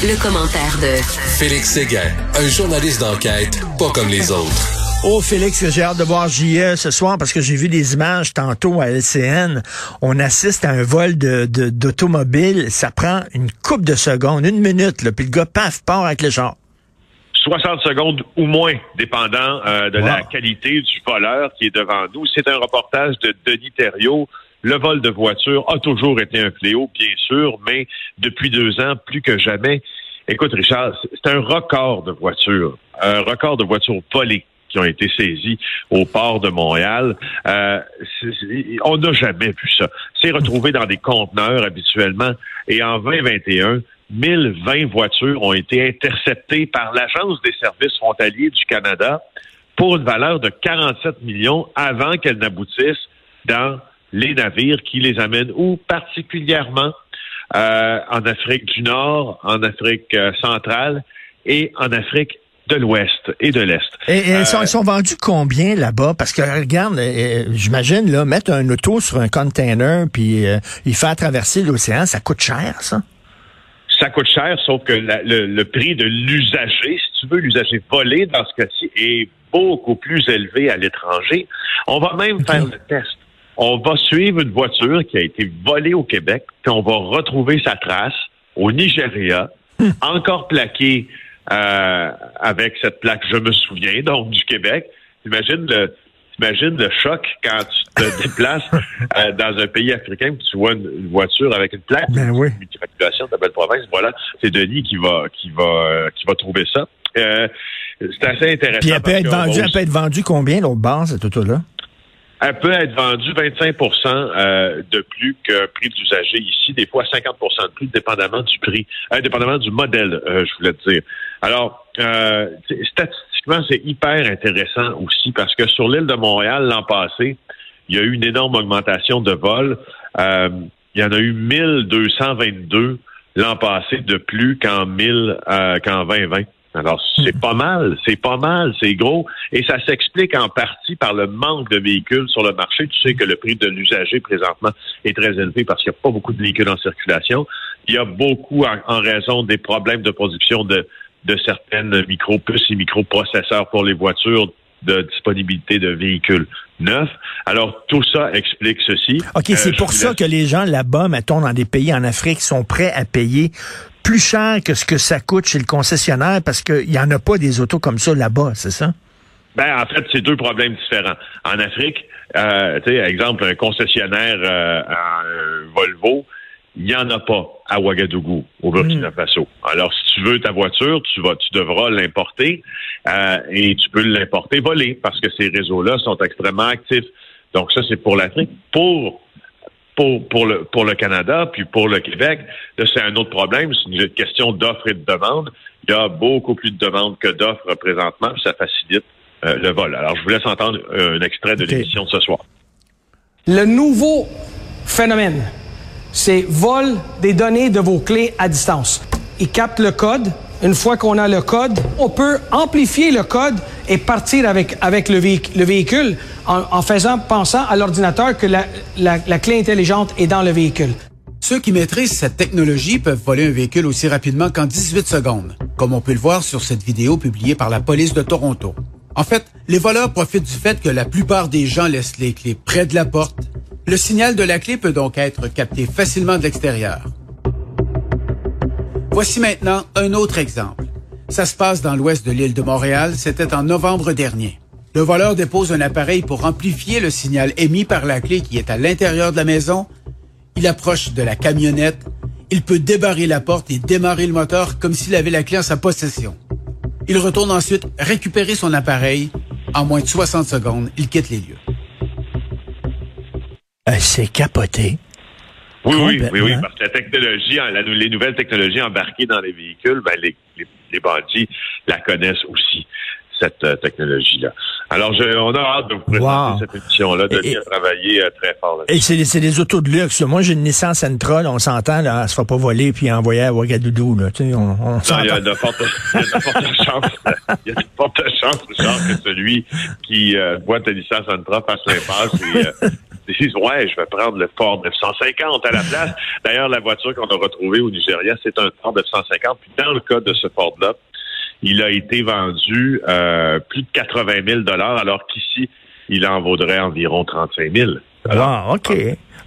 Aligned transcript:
Le, 0.00 0.14
commentaire 0.22 0.78
de 0.78 1.02
Félix 1.40 1.74
Séguin, 1.74 2.06
un 2.38 2.48
journaliste 2.48 3.00
d'enquête 3.00 3.58
pas 3.80 3.90
comme 3.92 4.06
les 4.08 4.30
autres. 4.30 5.02
Oh 5.04 5.20
Félix, 5.20 5.68
j'ai 5.70 5.82
hâte 5.82 5.98
de 5.98 6.04
voir 6.04 6.28
JE 6.28 6.76
ce 6.76 6.92
soir 6.92 7.18
parce 7.18 7.32
que 7.32 7.40
j'ai 7.40 7.56
vu 7.56 7.68
des 7.68 7.94
images 7.94 8.32
tantôt 8.32 8.80
à 8.80 8.86
LCN. 8.90 9.60
On 10.00 10.20
assiste 10.20 10.64
à 10.64 10.70
un 10.70 10.84
vol 10.84 11.18
de 11.18 11.46
d'automobile. 11.46 12.70
Ça 12.70 12.92
prend 12.92 13.22
une 13.34 13.50
coupe 13.50 13.84
de 13.84 13.96
secondes, 13.96 14.46
une 14.46 14.60
minute, 14.60 15.02
là, 15.02 15.10
puis 15.10 15.24
le 15.24 15.32
gars, 15.32 15.46
paf, 15.46 15.82
part 15.84 16.04
avec 16.04 16.22
le 16.22 16.30
char. 16.30 16.54
60 17.34 17.80
secondes 17.80 18.22
ou 18.36 18.46
moins, 18.46 18.74
dépendant 18.96 19.60
euh, 19.66 19.90
de 19.90 19.98
la 19.98 20.22
qualité 20.22 20.80
du 20.80 21.02
voleur 21.04 21.50
qui 21.58 21.66
est 21.66 21.74
devant 21.74 22.06
nous. 22.14 22.24
C'est 22.26 22.46
un 22.46 22.56
reportage 22.58 23.16
de 23.18 23.34
Denis 23.44 23.72
Thériault. 23.76 24.28
Le 24.62 24.76
vol 24.76 25.00
de 25.00 25.10
voiture 25.10 25.64
a 25.68 25.78
toujours 25.78 26.20
été 26.20 26.40
un 26.40 26.50
fléau, 26.50 26.90
bien 26.98 27.14
sûr, 27.16 27.58
mais 27.66 27.86
depuis 28.18 28.50
deux 28.50 28.80
ans, 28.80 28.94
plus 29.06 29.22
que 29.22 29.38
jamais. 29.38 29.82
Écoute, 30.26 30.52
Richard, 30.52 30.92
c'est 31.10 31.30
un 31.30 31.40
record 31.40 32.02
de 32.02 32.12
voitures, 32.12 32.76
un 33.00 33.20
record 33.20 33.56
de 33.56 33.64
voitures 33.64 34.02
volées 34.12 34.44
qui 34.68 34.78
ont 34.78 34.84
été 34.84 35.08
saisies 35.16 35.58
au 35.90 36.04
port 36.04 36.40
de 36.40 36.50
Montréal. 36.50 37.16
Euh, 37.46 37.80
on 38.84 38.98
n'a 38.98 39.12
jamais 39.12 39.48
vu 39.48 39.70
ça. 39.78 39.88
C'est 40.20 40.30
retrouvé 40.30 40.72
dans 40.72 40.84
des 40.84 40.98
conteneurs 40.98 41.64
habituellement. 41.64 42.32
Et 42.66 42.82
en 42.82 42.98
2021, 42.98 43.80
1020 44.10 44.86
voitures 44.86 45.42
ont 45.42 45.54
été 45.54 45.88
interceptées 45.88 46.66
par 46.66 46.92
l'Agence 46.92 47.40
des 47.42 47.52
services 47.60 47.96
frontaliers 47.96 48.50
du 48.50 48.64
Canada 48.66 49.22
pour 49.76 49.96
une 49.96 50.04
valeur 50.04 50.40
de 50.40 50.48
47 50.48 51.22
millions 51.22 51.68
avant 51.74 52.12
qu'elles 52.18 52.38
n'aboutissent 52.38 53.08
dans 53.44 53.78
les 54.12 54.34
navires 54.34 54.82
qui 54.84 55.00
les 55.00 55.18
amènent 55.18 55.52
où 55.54 55.78
particulièrement 55.88 56.92
euh, 57.56 58.00
en 58.10 58.20
Afrique 58.26 58.64
du 58.66 58.82
Nord, 58.82 59.38
en 59.42 59.62
Afrique 59.62 60.12
euh, 60.14 60.32
centrale 60.40 61.02
et 61.46 61.72
en 61.78 61.90
Afrique 61.92 62.38
de 62.68 62.76
l'Ouest 62.76 63.32
et 63.40 63.50
de 63.50 63.60
l'Est. 63.62 63.80
Et, 64.08 64.44
sont, 64.44 64.58
Euh, 64.58 64.62
ils 64.62 64.68
sont 64.68 64.82
vendus 64.82 65.16
combien 65.18 65.74
là-bas? 65.74 66.12
Parce 66.18 66.32
que 66.32 66.42
regarde, 66.42 66.98
euh, 66.98 67.44
j'imagine, 67.52 68.10
là, 68.12 68.26
mettre 68.26 68.52
un 68.52 68.68
auto 68.68 69.00
sur 69.00 69.18
un 69.18 69.28
container 69.28 70.04
puis 70.12 70.46
euh, 70.46 70.58
il 70.84 70.94
faire 70.94 71.16
traverser 71.16 71.62
l'océan, 71.62 72.04
ça 72.04 72.20
coûte 72.20 72.40
cher, 72.42 72.74
ça? 72.82 73.00
ça 73.98 74.10
coûte 74.10 74.28
cher, 74.28 74.56
sauf 74.64 74.84
que 74.84 74.92
la- 74.92 75.22
le, 75.22 75.46
le 75.46 75.64
prix 75.64 75.96
de 75.96 76.04
l'usager, 76.04 76.98
si 76.98 77.20
tu 77.20 77.26
veux, 77.26 77.38
l'usager 77.40 77.82
volé 77.90 78.26
dans 78.26 78.44
ce 78.44 78.62
cas-ci, 78.62 78.90
est 78.96 79.28
beaucoup 79.50 79.96
plus 79.96 80.22
élevé 80.28 80.70
à 80.70 80.76
l'étranger. 80.76 81.48
On 81.86 81.98
va 81.98 82.14
même 82.16 82.44
faire 82.46 82.64
le 82.66 82.78
test. 82.88 83.16
On 83.58 83.78
va 83.78 83.96
suivre 83.96 84.40
une 84.40 84.52
voiture 84.52 85.04
qui 85.06 85.18
a 85.18 85.20
été 85.20 85.50
volée 85.66 85.92
au 85.92 86.04
Québec, 86.04 86.44
puis 86.62 86.72
on 86.72 86.80
va 86.80 86.94
retrouver 86.94 87.60
sa 87.64 87.74
trace 87.74 88.14
au 88.56 88.72
Nigeria, 88.72 89.50
encore 90.00 90.48
plaquée 90.48 91.08
euh, 91.52 92.10
avec 92.40 92.74
cette 92.80 93.00
plaque, 93.00 93.22
je 93.30 93.36
me 93.36 93.52
souviens, 93.52 94.02
donc 94.02 94.30
du 94.30 94.44
Québec. 94.44 94.86
Imagine 95.26 95.66
le, 95.66 95.94
Imagine 96.40 96.76
le 96.76 96.88
choc 97.02 97.26
quand 97.42 97.58
tu 97.58 97.84
te 97.94 98.22
déplaces 98.22 98.62
euh, 98.72 99.32
dans 99.32 99.58
un 99.58 99.66
pays 99.66 99.92
africain 99.92 100.30
que 100.36 100.42
tu 100.42 100.56
vois 100.56 100.72
une, 100.72 100.88
une 100.98 101.08
voiture 101.08 101.52
avec 101.54 101.72
une 101.72 101.80
plaque 101.80 102.10
Ben 102.10 102.30
oui. 102.30 102.48
de 102.50 103.30
la 103.30 103.38
belle 103.38 103.50
province. 103.50 103.84
Voilà, 103.90 104.12
c'est 104.40 104.50
Denis 104.50 104.84
qui 104.84 104.96
va 104.96 105.24
qui 105.32 105.50
va 105.50 105.64
euh, 105.64 106.10
qui 106.14 106.26
va 106.26 106.34
trouver 106.34 106.64
ça. 106.72 106.86
Euh, 107.16 107.48
c'est 108.00 108.28
assez 108.28 108.52
intéressant. 108.52 108.80
Puis 108.80 108.90
elle 108.90 109.02
peut 109.02 109.10
être 109.10 109.28
vendue, 109.28 109.58
elle 109.58 109.72
peut 109.72 109.80
être 109.80 109.88
vendue 109.88 110.22
combien, 110.22 110.60
l'autre 110.60 110.76
base, 110.76 111.12
cette 111.12 111.24
auto-là? 111.24 111.62
Elle 112.40 112.58
peut 112.58 112.72
être 112.72 112.94
vendue 112.94 113.32
25% 113.32 114.06
euh, 114.06 114.82
de 114.90 115.00
plus 115.00 115.36
qu'un 115.42 115.66
prix 115.74 115.88
d'usager 115.88 116.38
ici, 116.38 116.72
des 116.72 116.86
fois 116.86 117.04
50% 117.04 117.62
de 117.62 117.72
plus, 117.74 117.86
dépendamment 117.86 118.42
du 118.42 118.58
prix, 118.58 118.86
euh, 119.12 119.20
dépendamment 119.20 119.58
du 119.58 119.70
modèle, 119.70 120.20
euh, 120.26 120.44
je 120.44 120.56
voulais 120.58 120.72
te 120.72 120.90
dire. 120.90 121.02
Alors, 121.42 121.86
euh, 121.98 122.48
statistiquement, 122.92 123.60
c'est 123.68 123.80
hyper 123.84 124.30
intéressant 124.30 125.00
aussi 125.02 125.32
parce 125.32 125.54
que 125.54 125.66
sur 125.68 125.88
l'île 125.88 126.06
de 126.06 126.14
Montréal, 126.14 126.68
l'an 126.68 126.84
passé, 126.84 127.36
il 127.88 127.96
y 127.96 127.98
a 127.98 128.02
eu 128.02 128.12
une 128.12 128.24
énorme 128.24 128.54
augmentation 128.54 129.20
de 129.20 129.32
vols. 129.32 129.78
Euh, 130.20 130.48
il 130.94 131.00
y 131.00 131.04
en 131.04 131.12
a 131.12 131.18
eu 131.18 131.32
1222 131.32 132.98
l'an 133.36 133.56
passé 133.56 133.98
de 133.98 134.16
plus 134.16 134.58
qu'en 134.58 134.86
1000, 134.86 135.38
euh, 135.48 135.76
qu'en 135.84 136.04
2020. 136.04 136.42
Alors, 136.78 137.00
c'est 137.16 137.38
pas 137.38 137.54
mal, 137.54 137.98
c'est 138.06 138.16
pas 138.20 138.36
mal, 138.36 138.74
c'est 138.80 138.94
gros. 138.94 139.26
Et 139.52 139.62
ça 139.64 139.76
s'explique 139.86 140.36
en 140.36 140.48
partie 140.48 140.96
par 140.96 141.12
le 141.14 141.26
manque 141.26 141.68
de 141.70 141.78
véhicules 141.78 142.28
sur 142.28 142.42
le 142.42 142.52
marché. 142.52 142.86
Tu 142.88 143.00
sais 143.08 143.14
que 143.14 143.24
le 143.24 143.36
prix 143.36 143.56
de 143.56 143.66
l'usager 143.66 144.20
présentement 144.20 144.70
est 145.04 145.16
très 145.16 145.32
élevé 145.32 145.64
parce 145.64 145.82
qu'il 145.82 145.90
n'y 145.90 145.96
a 145.96 146.00
pas 146.02 146.10
beaucoup 146.10 146.32
de 146.32 146.40
véhicules 146.42 146.68
en 146.68 146.76
circulation. 146.76 147.46
Il 147.88 147.94
y 147.94 147.98
a 147.98 148.04
beaucoup 148.04 148.64
en, 148.64 148.76
en 148.86 149.00
raison 149.00 149.42
des 149.42 149.58
problèmes 149.58 150.02
de 150.02 150.10
production 150.10 150.64
de, 150.64 150.86
de 151.24 151.36
certaines 151.44 152.04
micro-puces 152.06 152.64
et 152.70 152.74
microprocesseurs 152.76 153.68
pour 153.70 153.84
les 153.84 153.94
voitures 153.94 154.52
de 154.82 155.02
disponibilité 155.10 155.80
de 155.80 155.88
véhicules 155.88 156.46
neufs. 156.78 157.08
Alors, 157.46 157.84
tout 157.88 158.02
ça 158.12 158.30
explique 158.32 158.78
ceci. 158.86 159.20
OK, 159.34 159.50
Euh, 159.50 159.54
c'est 159.56 159.72
je 159.72 159.76
pour 159.76 159.92
ça 159.92 160.08
laisse- 160.10 160.16
que 160.16 160.24
les 160.24 160.46
gens 160.46 160.64
là-bas, 160.64 161.08
mettons, 161.08 161.40
dans 161.40 161.52
des 161.52 161.64
pays 161.64 161.92
en 161.92 162.04
Afrique, 162.04 162.40
sont 162.40 162.62
prêts 162.62 162.92
à 162.92 163.04
payer 163.04 163.50
plus 164.08 164.26
cher 164.26 164.60
que 164.64 164.72
ce 164.72 164.86
que 164.86 164.96
ça 164.96 165.20
coûte 165.20 165.44
chez 165.44 165.58
le 165.58 165.66
concessionnaire 165.66 166.40
parce 166.42 166.62
qu'il 166.62 166.88
n'y 166.88 166.98
en 166.98 167.10
a 167.10 167.18
pas 167.18 167.36
des 167.36 167.60
autos 167.60 167.78
comme 167.78 167.98
ça 167.98 168.14
là-bas, 168.14 168.52
c'est 168.54 168.70
ça? 168.70 168.94
Ben, 169.54 169.82
en 169.82 169.84
fait, 169.84 170.02
c'est 170.10 170.22
deux 170.22 170.36
problèmes 170.36 170.74
différents. 170.76 171.18
En 171.44 171.58
Afrique, 171.58 172.06
euh, 172.34 172.80
tu 172.86 172.90
sais, 172.90 172.96
exemple, 173.00 173.44
un 173.44 173.54
concessionnaire 173.54 174.38
euh, 174.42 174.80
en 174.80 175.74
Volvo, 175.74 176.24
il 176.74 176.84
n'y 176.86 176.96
en 176.96 177.10
a 177.10 177.18
pas 177.18 177.48
à 177.68 177.80
Ouagadougou, 177.80 178.46
au 178.62 178.70
Burkina 178.70 179.10
Faso. 179.10 179.46
Alors, 179.70 179.92
si 179.92 180.14
tu 180.14 180.22
veux 180.22 180.40
ta 180.40 180.52
voiture, 180.52 181.02
tu 181.12 181.20
vas, 181.20 181.36
tu 181.36 181.48
devras 181.52 181.90
l'importer 181.90 182.62
euh, 183.06 183.36
et 183.50 183.76
tu 183.76 183.90
peux 183.90 184.04
l'importer 184.04 184.60
volé 184.60 184.98
parce 185.02 185.20
que 185.20 185.28
ces 185.38 185.50
réseaux-là 185.50 185.98
sont 185.98 186.16
extrêmement 186.24 186.68
actifs. 186.68 187.04
Donc, 187.52 187.70
ça, 187.72 187.82
c'est 187.86 187.96
pour 187.96 188.16
l'Afrique. 188.16 188.50
Pour 188.72 189.20
pour, 189.98 190.28
pour, 190.28 190.46
le, 190.46 190.62
pour 190.64 190.84
le 190.84 190.94
Canada, 190.94 191.50
puis 191.52 191.64
pour 191.64 191.88
le 191.88 191.98
Québec, 191.98 192.38
là, 192.78 192.84
c'est 192.92 193.02
un 193.02 193.14
autre 193.16 193.30
problème. 193.30 193.72
C'est 193.74 193.90
une 193.90 194.08
question 194.10 194.52
d'offre 194.52 194.86
et 194.86 194.94
de 194.94 195.04
demande. 195.04 195.50
Il 195.86 195.90
y 195.90 195.94
a 195.94 196.06
beaucoup 196.08 196.54
plus 196.54 196.70
de 196.70 196.78
demandes 196.78 197.18
que 197.18 197.28
d'offres 197.28 197.74
présentement, 197.74 198.30
puis 198.32 198.42
ça 198.44 198.52
facilite 198.56 199.04
euh, 199.44 199.56
le 199.56 199.70
vol. 199.72 199.94
Alors, 199.96 200.14
je 200.16 200.22
vous 200.22 200.28
laisse 200.28 200.46
entendre 200.46 200.78
un 200.96 201.20
extrait 201.20 201.56
de 201.56 201.64
Ok. 201.64 201.70
l'émission 201.70 202.04
de 202.04 202.10
ce 202.10 202.20
soir. 202.20 202.38
Le 203.48 203.64
nouveau 203.64 204.28
phénomène, 204.86 205.42
c'est 206.12 206.44
vol 206.48 206.94
des 207.20 207.32
données 207.34 207.70
de 207.70 207.80
vos 207.80 207.98
clés 207.98 208.34
à 208.38 208.48
distance. 208.48 209.02
Ils 209.40 209.48
captent 209.50 209.80
le 209.80 209.90
code. 209.90 210.28
Une 210.62 210.74
fois 210.74 210.96
qu'on 210.96 211.18
a 211.18 211.28
le 211.28 211.40
code, 211.40 211.78
on 211.98 212.08
peut 212.08 212.38
amplifier 212.52 213.10
le 213.12 213.22
code 213.22 213.54
et 213.88 213.96
partir 213.98 214.48
avec, 214.48 214.76
avec 214.80 215.08
le, 215.08 215.18
véhic- 215.20 215.56
le 215.56 215.64
véhicule 215.64 216.16
en, 216.48 216.62
en 216.70 216.82
faisant, 216.82 217.18
pensant 217.18 217.64
à 217.66 217.76
l'ordinateur 217.76 218.36
que 218.36 218.46
la, 218.46 218.64
la- 218.96 219.18
la 219.26 219.38
clé 219.38 219.60
intelligente 219.60 220.14
est 220.18 220.26
dans 220.26 220.42
le 220.42 220.50
véhicule. 220.50 220.92
Ceux 221.40 221.60
qui 221.60 221.70
maîtrisent 221.72 222.12
cette 222.12 222.36
technologie 222.36 222.98
peuvent 222.98 223.20
voler 223.24 223.46
un 223.46 223.50
véhicule 223.52 223.86
aussi 223.86 224.08
rapidement 224.08 224.50
qu'en 224.50 224.66
18 224.66 225.06
secondes, 225.06 225.56
comme 225.76 225.92
on 225.92 226.00
peut 226.00 226.12
le 226.12 226.18
voir 226.18 226.42
sur 226.42 226.62
cette 226.64 226.82
vidéo 226.82 227.16
publiée 227.16 227.54
par 227.54 227.70
la 227.70 227.80
police 227.80 228.12
de 228.12 228.22
Toronto. 228.22 228.74
En 229.14 229.24
fait, 229.24 229.44
les 229.68 229.78
voleurs 229.78 230.12
profitent 230.12 230.44
du 230.44 230.52
fait 230.52 230.80
que 230.80 230.88
la 230.88 231.04
plupart 231.04 231.48
des 231.48 231.66
gens 231.66 231.86
laissent 231.86 232.18
les 232.18 232.32
clés 232.32 232.54
près 232.56 232.86
de 232.86 232.94
la 232.94 233.04
porte. 233.04 233.38
Le 233.86 233.96
signal 233.96 234.34
de 234.36 234.42
la 234.42 234.58
clé 234.58 234.76
peut 234.76 234.92
donc 234.92 235.16
être 235.16 235.48
capté 235.48 235.86
facilement 235.86 236.38
de 236.38 236.42
l'extérieur. 236.42 237.00
Voici 239.12 239.40
maintenant 239.40 239.82
un 239.96 240.12
autre 240.14 240.38
exemple. 240.38 240.84
Ça 241.28 241.46
se 241.46 241.54
passe 241.56 241.82
dans 241.82 241.94
l'ouest 241.96 242.24
de 242.24 242.30
l'île 242.32 242.54
de 242.54 242.62
Montréal, 242.62 243.14
c'était 243.16 243.52
en 243.54 243.62
novembre 243.62 244.12
dernier. 244.12 244.58
Le 244.98 245.04
voleur 245.04 245.36
dépose 245.36 245.72
un 245.72 245.80
appareil 245.80 246.22
pour 246.22 246.44
amplifier 246.44 246.98
le 246.98 247.08
signal 247.10 247.52
émis 247.56 247.84
par 247.84 248.04
la 248.04 248.20
clé 248.20 248.40
qui 248.40 248.58
est 248.58 248.68
à 248.68 248.76
l'intérieur 248.76 249.30
de 249.30 249.36
la 249.36 249.44
maison. 249.44 249.86
Il 250.56 250.66
approche 250.66 251.12
de 251.12 251.22
la 251.22 251.36
camionnette. 251.36 252.04
Il 252.50 252.62
peut 252.62 252.80
débarrer 252.80 253.28
la 253.28 253.40
porte 253.40 253.70
et 253.70 253.78
démarrer 253.78 254.26
le 254.26 254.32
moteur 254.32 254.80
comme 254.80 254.94
s'il 254.94 255.14
avait 255.14 255.30
la 255.30 255.44
clé 255.44 255.56
en 255.58 255.62
sa 255.62 255.76
possession. 255.76 256.36
Il 257.06 257.16
retourne 257.18 257.52
ensuite 257.52 257.86
récupérer 257.96 258.56
son 258.56 258.72
appareil. 258.72 259.30
En 259.72 259.84
moins 259.84 260.00
de 260.00 260.06
60 260.08 260.44
secondes, 260.46 260.90
il 260.98 261.08
quitte 261.08 261.30
les 261.30 261.36
lieux. 261.36 261.58
Euh, 263.88 263.92
c'est 264.00 264.26
capoté. 264.26 264.98
Oui, 265.84 265.94
oui, 265.94 266.20
oui, 266.32 266.40
oui, 266.40 266.54
parce 266.60 266.74
que 266.74 266.82
la 266.82 266.88
technologie, 266.88 267.54
la- 267.54 267.82
les 267.82 268.10
nouvelles 268.10 268.34
technologies 268.34 268.82
embarquées 268.82 269.26
dans 269.26 269.40
les 269.40 269.52
véhicules, 269.52 270.02
ben, 270.04 270.14
les, 270.20 270.34
les, 270.56 270.66
les 270.92 270.98
bandits 270.98 271.48
la 271.86 272.00
connaissent 272.00 272.44
aussi, 272.48 272.84
cette 273.38 273.62
euh, 273.64 273.76
technologie-là. 273.76 274.50
Alors, 274.90 275.12
je, 275.12 275.36
on 275.36 275.54
a 275.54 275.60
hâte 275.60 275.88
de 275.88 275.94
vous 275.94 276.00
présenter 276.00 276.52
Wow. 276.52 276.58
cette 276.60 276.74
émission-là. 276.74 277.26
Et- 277.42 277.56
a 277.56 277.60
travaillé 277.62 278.22
euh, 278.24 278.30
très 278.42 278.56
fort 278.60 278.78
là 278.78 278.84
Et 278.88 279.00
c'est 279.00 279.16
des, 279.16 279.24
c'est 279.24 279.40
des 279.40 279.60
autos 279.60 279.80
de 279.80 279.90
luxe. 279.90 280.22
Moi, 280.22 280.42
j'ai 280.42 280.54
une 280.54 280.62
Nissan 280.62 280.94
Sentra, 280.94 281.42
là, 281.42 281.50
on 281.50 281.58
s'entend, 281.58 282.00
là, 282.02 282.22
elle 282.22 282.28
se 282.28 282.34
fera 282.34 282.46
pas 282.46 282.56
voler 282.56 282.92
puis 282.92 283.10
envoyer 283.12 283.42
à 283.42 283.52
Ouagadougou. 283.52 284.16
Là, 284.16 284.28
on, 284.40 284.44
on 284.54 284.92
Non, 284.94 285.00
il 285.20 285.26
y 285.26 285.30
a 285.30 285.40
de 285.40 285.52
fortes, 285.54 285.80
de 285.80 285.84
chances, 286.84 287.04
il 287.66 287.72
y 287.72 287.76
a 287.76 287.80
de 287.80 287.86
fortes 287.96 288.20
chances, 288.40 288.64
Richard, 288.68 288.96
que 289.08 289.22
celui 289.22 289.64
qui 290.06 290.36
euh, 290.36 290.58
voit 290.66 290.80
ta 290.80 290.90
licence 290.90 291.26
Sentra 291.28 291.62
fasse 291.68 291.80
l'impasse 291.86 292.40
et 292.42 292.66
euh, 292.86 292.88
dise 293.28 293.54
ouais, 293.56 293.86
je 293.88 293.94
vais 293.94 294.06
prendre 294.10 294.38
le 294.38 294.48
Ford 294.56 294.80
950 294.82 295.66
à 295.66 295.70
la 295.70 295.82
place. 295.82 296.10
D'ailleurs, 296.44 296.68
la 296.70 296.80
voiture 296.80 297.14
qu'on 297.14 297.26
a 297.26 297.36
retrouvée 297.36 297.80
au 297.80 297.90
Nigeria, 297.90 298.34
c'est 298.42 298.58
un 298.58 298.70
Ford 298.82 298.94
950. 298.94 299.58
Puis 299.60 299.70
dans 299.76 299.92
le 299.92 300.00
cas 300.00 300.20
de 300.20 300.32
ce 300.32 300.48
Ford-là, 300.48 300.94
il 301.62 301.82
a 301.82 301.90
été 301.90 302.22
vendu 302.22 303.00
euh, 303.08 303.58
plus 303.68 303.82
de 303.82 303.88
80 303.92 304.32
000 304.46 304.60
dollars, 304.60 304.98
alors 304.98 305.26
qu'ici, 305.26 305.68
il 306.08 306.26
en 306.26 306.40
vaudrait 306.40 306.78
environ 306.78 307.24
35 307.24 307.72
000. 307.74 307.90
Ah, 308.30 308.66
OK. 308.70 308.92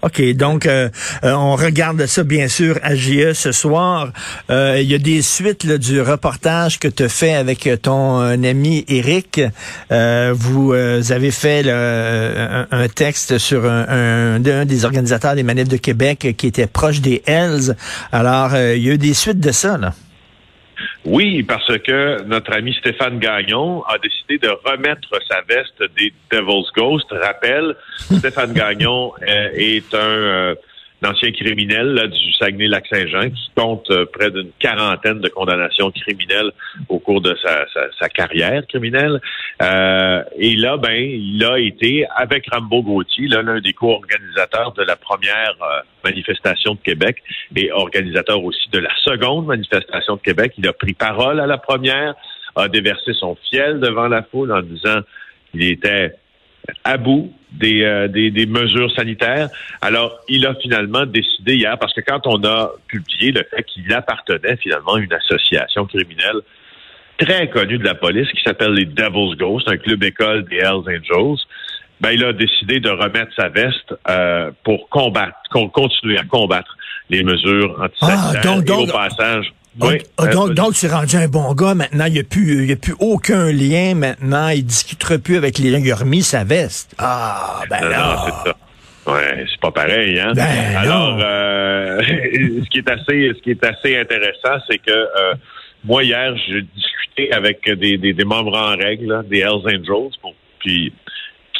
OK, 0.03 0.33
donc 0.33 0.65
euh, 0.65 0.89
euh, 1.23 1.31
on 1.33 1.55
regarde 1.55 2.07
ça 2.07 2.23
bien 2.23 2.47
sûr 2.47 2.79
à 2.81 2.95
JE 2.95 3.33
ce 3.33 3.51
soir. 3.51 4.11
Euh, 4.49 4.79
Il 4.81 4.89
y 4.89 4.95
a 4.95 4.97
des 4.97 5.21
suites 5.21 5.67
du 5.67 6.01
reportage 6.01 6.79
que 6.79 6.87
tu 6.87 7.07
fait 7.07 7.33
avec 7.33 7.69
ton 7.83 8.19
ami 8.19 8.83
Eric. 8.87 9.41
Vous 9.89 10.73
avez 10.73 11.31
fait 11.31 11.69
un, 11.69 12.87
texte 12.87 13.37
sur 13.37 13.65
un, 13.65 14.43
un, 14.43 14.65
des 14.65 14.85
organisateurs 14.85 15.35
des 15.35 15.43
manifs 15.43 15.67
de 15.67 15.77
Québec 15.77 16.33
qui 16.37 16.47
était 16.47 16.67
proche 16.67 17.01
des 17.01 17.21
Hells. 17.27 17.75
Alors, 18.11 18.55
il 18.55 18.81
y 18.81 18.89
a 18.89 18.93
eu 18.93 18.97
des 18.97 19.13
suites 19.13 19.39
de 19.39 19.51
ça. 19.51 19.77
Là. 19.77 19.93
Oui, 21.05 21.43
parce 21.43 21.77
que 21.79 22.23
notre 22.23 22.53
ami 22.53 22.73
Stéphane 22.73 23.19
Gagnon 23.19 23.83
a 23.83 23.97
décidé 23.97 24.37
de 24.37 24.49
remettre 24.65 25.09
sa 25.27 25.41
veste 25.41 25.83
des 25.97 26.13
Devil's 26.31 26.71
Ghost. 26.75 27.07
Rappel, 27.11 27.75
Stéphane 27.97 28.53
Gagnon 28.53 29.13
euh, 29.21 29.49
est 29.53 29.93
un, 29.93 30.55
euh, 31.03 31.07
un 31.07 31.11
ancien 31.11 31.31
criminel 31.31 31.93
là, 31.93 32.07
du 32.07 32.33
Saguenay-Lac-Saint-Jean 32.33 33.29
qui 33.29 33.51
compte 33.55 33.89
euh, 33.91 34.05
près 34.05 34.31
d'une 34.31 34.51
quarantaine 34.59 35.19
de 35.19 35.29
condamnations 35.29 35.91
criminelles 35.91 36.51
au 36.89 36.99
cours 36.99 37.21
de 37.21 37.35
sa, 37.43 37.65
sa- 37.73 37.91
sa 37.99 38.09
carrière 38.09 38.65
criminelle. 38.67 39.19
Euh, 39.61 40.23
et 40.37 40.55
là, 40.55 40.77
ben, 40.77 40.93
il 40.93 41.43
a 41.43 41.59
été, 41.59 42.05
avec 42.15 42.45
Rambo 42.51 42.81
Gauthier, 42.83 43.27
l'un 43.27 43.59
des 43.59 43.73
co-organisateurs 43.73 44.73
de 44.73 44.83
la 44.83 44.95
première 44.95 45.55
euh, 45.61 45.81
manifestation 46.03 46.75
de 46.75 46.79
Québec 46.79 47.17
et 47.55 47.71
organisateur 47.71 48.43
aussi 48.43 48.69
de 48.71 48.79
la 48.79 48.91
seconde 49.03 49.47
manifestation 49.47 50.15
de 50.15 50.21
Québec. 50.21 50.53
Il 50.57 50.67
a 50.67 50.73
pris 50.73 50.93
parole 50.93 51.39
à 51.39 51.47
la 51.47 51.57
première, 51.57 52.15
a 52.55 52.67
déversé 52.67 53.13
son 53.13 53.35
fiel 53.49 53.79
devant 53.79 54.07
la 54.07 54.23
foule 54.23 54.51
en 54.51 54.61
disant 54.61 55.01
qu'il 55.51 55.63
était 55.63 56.13
à 56.83 56.97
bout 56.97 57.33
des, 57.51 57.83
euh, 57.83 58.07
des, 58.07 58.31
des 58.31 58.45
mesures 58.45 58.91
sanitaires. 58.95 59.49
Alors, 59.81 60.19
il 60.29 60.45
a 60.45 60.55
finalement 60.55 61.05
décidé 61.05 61.55
hier, 61.55 61.77
parce 61.77 61.93
que 61.93 62.01
quand 62.01 62.25
on 62.25 62.43
a 62.43 62.71
publié 62.87 63.31
le 63.31 63.43
fait 63.49 63.63
qu'il 63.63 63.91
appartenait 63.93 64.57
finalement 64.57 64.95
à 64.95 64.99
une 64.99 65.13
association 65.13 65.85
criminelle 65.85 66.41
très 67.17 67.49
connue 67.49 67.77
de 67.77 67.83
la 67.83 67.95
police 67.95 68.27
qui 68.31 68.41
s'appelle 68.43 68.71
les 68.73 68.85
Devil's 68.85 69.35
Ghost, 69.37 69.67
un 69.67 69.77
club 69.77 70.03
école 70.03 70.45
des 70.45 70.57
Hells 70.57 70.87
Angels, 70.87 71.37
ben, 71.99 72.11
il 72.11 72.23
a 72.25 72.33
décidé 72.33 72.79
de 72.79 72.89
remettre 72.89 73.31
sa 73.35 73.49
veste 73.49 73.93
euh, 74.09 74.49
pour 74.63 74.89
combattre, 74.89 75.35
con- 75.51 75.69
continuer 75.69 76.17
à 76.17 76.23
combattre 76.23 76.75
les 77.11 77.23
mesures 77.23 77.79
antisanitaires. 77.79 78.41
Ah, 78.43 78.55
donc- 78.55 78.67
Et 78.69 78.71
au 78.71 78.87
passage, 78.87 79.53
oui, 79.79 79.97
ah, 80.17 80.23
euh, 80.25 80.31
donc, 80.33 80.53
donc, 80.53 80.73
tu 80.73 80.85
es 80.85 80.89
rendu 80.89 81.15
un 81.15 81.27
bon 81.27 81.53
gars 81.53 81.73
maintenant. 81.75 82.05
Il 82.05 82.13
n'y 82.13 82.19
a, 82.19 82.23
plus- 82.23 82.65
y 82.67 82.71
a 82.73 82.75
plus 82.75 82.95
aucun 82.99 83.51
lien 83.51 83.95
maintenant. 83.95 84.49
Il 84.49 84.65
discutera 84.65 85.17
plus 85.17 85.37
avec 85.37 85.57
les 85.59 85.71
gens. 85.71 85.77
Il 85.77 85.91
a 85.91 85.95
remis 85.95 86.23
sa 86.23 86.43
veste. 86.43 86.93
Ah, 86.97 87.61
ben 87.69 87.79
Non, 87.81 87.87
non, 87.87 87.91
là. 87.91 88.25
c'est 88.43 88.49
ça. 88.49 88.55
Ouais, 89.13 89.45
c'est 89.49 89.59
pas 89.61 89.71
pareil, 89.71 90.19
hein. 90.19 90.33
Ben, 90.35 90.45
Alors, 90.77 91.15
non. 91.17 91.23
euh, 91.23 92.01
ce 92.63 92.69
qui 92.69 92.77
est 92.79 92.89
assez, 92.89 93.31
ce 93.35 93.41
qui 93.41 93.51
est 93.51 93.63
assez 93.65 93.97
intéressant, 93.97 94.61
c'est 94.69 94.77
que 94.77 94.91
euh, 94.91 95.33
moi 95.85 96.03
hier, 96.03 96.35
j'ai 96.47 96.61
discuté 96.61 97.31
avec 97.33 97.67
des, 97.79 97.97
des, 97.97 98.13
des 98.13 98.23
membres 98.25 98.55
en 98.55 98.75
règle, 98.75 99.07
là, 99.07 99.23
des 99.23 99.39
Hells 99.39 99.65
Angels, 99.65 100.11
pour, 100.21 100.35
puis 100.59 100.93